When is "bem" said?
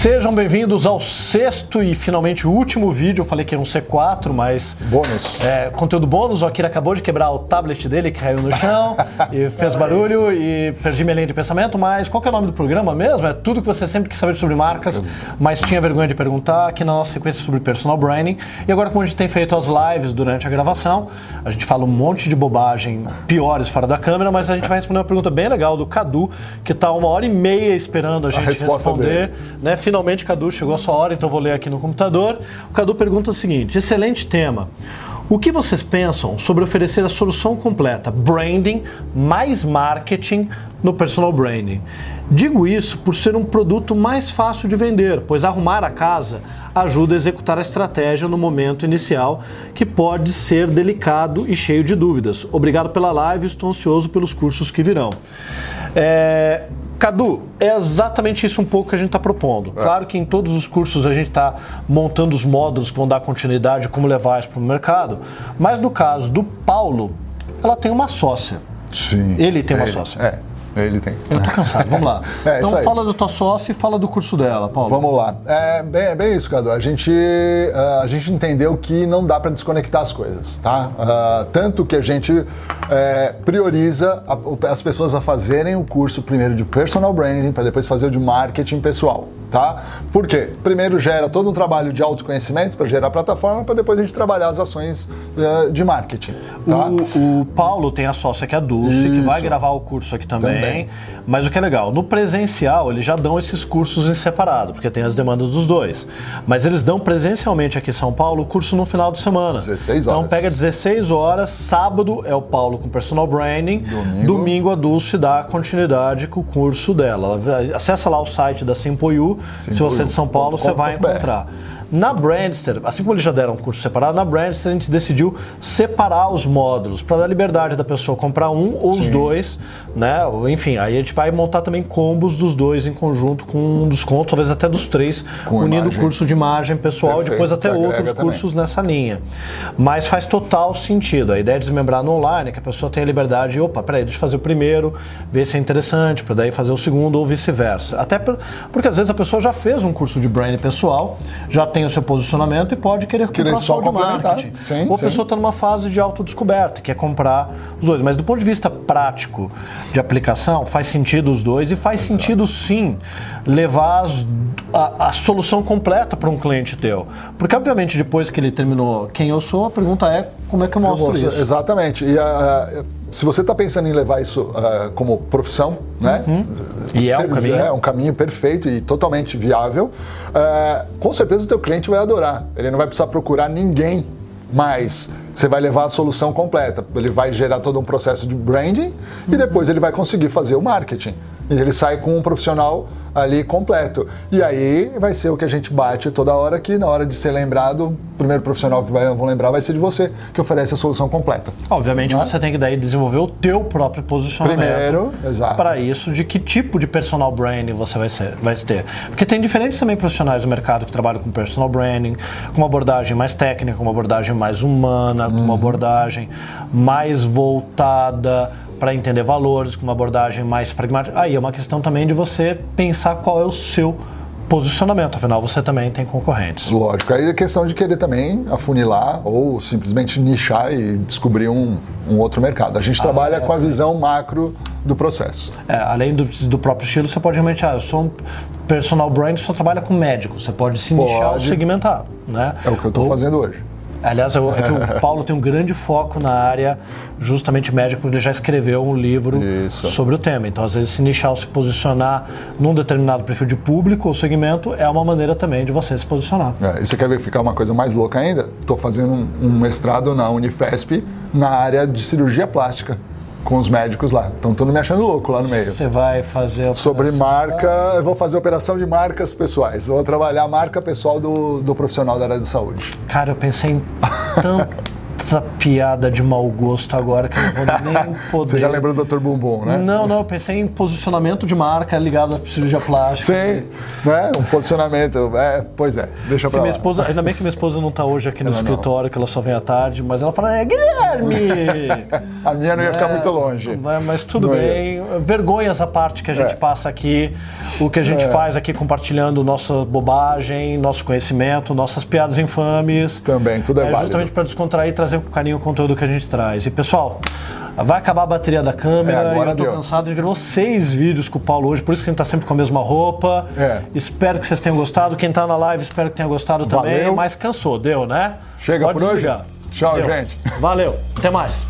25.28-25.46, 75.82-76.02, 76.14-76.34, 287.22-287.32, 294.62-295.02